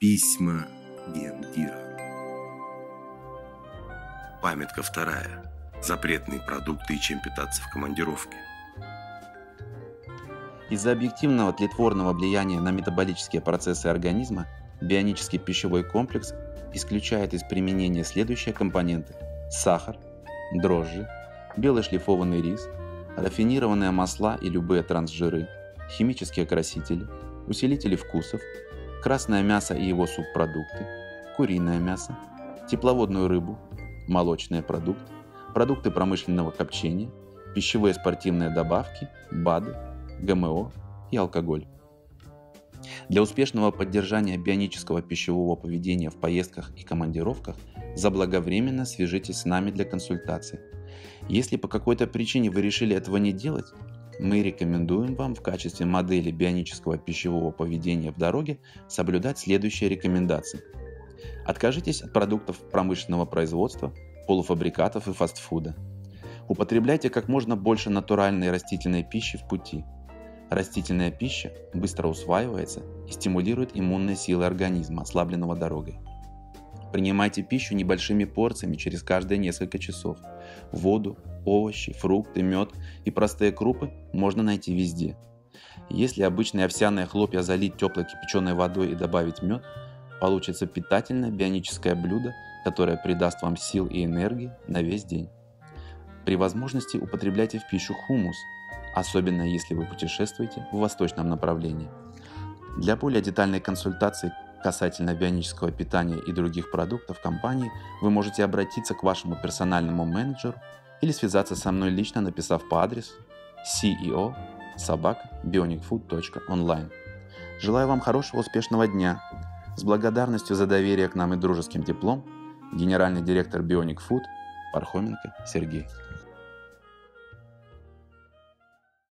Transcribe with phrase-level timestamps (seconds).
[0.00, 0.64] Письма
[1.08, 1.98] Гендира.
[4.40, 5.52] Памятка вторая.
[5.82, 8.36] Запретные продукты и чем питаться в командировке.
[10.70, 14.46] Из-за объективного тлетворного влияния на метаболические процессы организма
[14.80, 16.32] бионический пищевой комплекс
[16.72, 19.14] исключает из применения следующие компоненты–
[19.50, 19.96] сахар,
[20.54, 21.08] дрожжи,
[21.56, 22.68] белый шлифованный рис,
[23.16, 25.48] рафинированные масла и любые трансжиры,
[25.90, 27.08] химические красители,
[27.48, 28.40] усилители вкусов,
[29.02, 30.86] красное мясо и его субпродукты,
[31.36, 32.16] куриное мясо,
[32.70, 33.58] тепловодную рыбу,
[34.06, 35.12] молочные продукты,
[35.54, 37.10] продукты промышленного копчения,
[37.54, 39.76] пищевые спортивные добавки, БАДы,
[40.20, 40.72] ГМО
[41.10, 41.66] и алкоголь.
[43.08, 47.56] Для успешного поддержания бионического пищевого поведения в поездках и командировках
[47.96, 50.60] заблаговременно свяжитесь с нами для консультации.
[51.28, 53.66] Если по какой-то причине вы решили этого не делать,
[54.18, 58.58] мы рекомендуем вам в качестве модели бионического пищевого поведения в дороге
[58.88, 60.60] соблюдать следующие рекомендации.
[61.46, 63.92] Откажитесь от продуктов промышленного производства,
[64.26, 65.76] полуфабрикатов и фастфуда.
[66.48, 69.84] Употребляйте как можно больше натуральной растительной пищи в пути.
[70.50, 75.98] Растительная пища быстро усваивается и стимулирует иммунные силы организма, ослабленного дорогой.
[76.92, 80.18] Принимайте пищу небольшими порциями через каждые несколько часов.
[80.72, 82.70] Воду, овощи, фрукты, мед
[83.04, 85.16] и простые крупы можно найти везде.
[85.90, 89.62] Если обычные овсяные хлопья залить теплой кипяченой водой и добавить мед,
[90.20, 95.28] получится питательное бионическое блюдо, которое придаст вам сил и энергии на весь день.
[96.24, 98.36] При возможности употребляйте в пищу хумус,
[98.94, 101.88] особенно если вы путешествуете в восточном направлении.
[102.76, 107.70] Для более детальной консультации касательно бионического питания и других продуктов компании,
[108.02, 110.54] вы можете обратиться к вашему персональному менеджеру
[111.00, 113.14] или связаться со мной лично, написав по адресу
[113.64, 114.34] ceo
[115.44, 116.90] bionicfood.online.
[117.60, 119.20] Желаю вам хорошего успешного дня.
[119.76, 122.24] С благодарностью за доверие к нам и дружеским теплом,
[122.72, 124.22] генеральный директор Bionic Food
[124.72, 125.86] Пархоменко Сергей.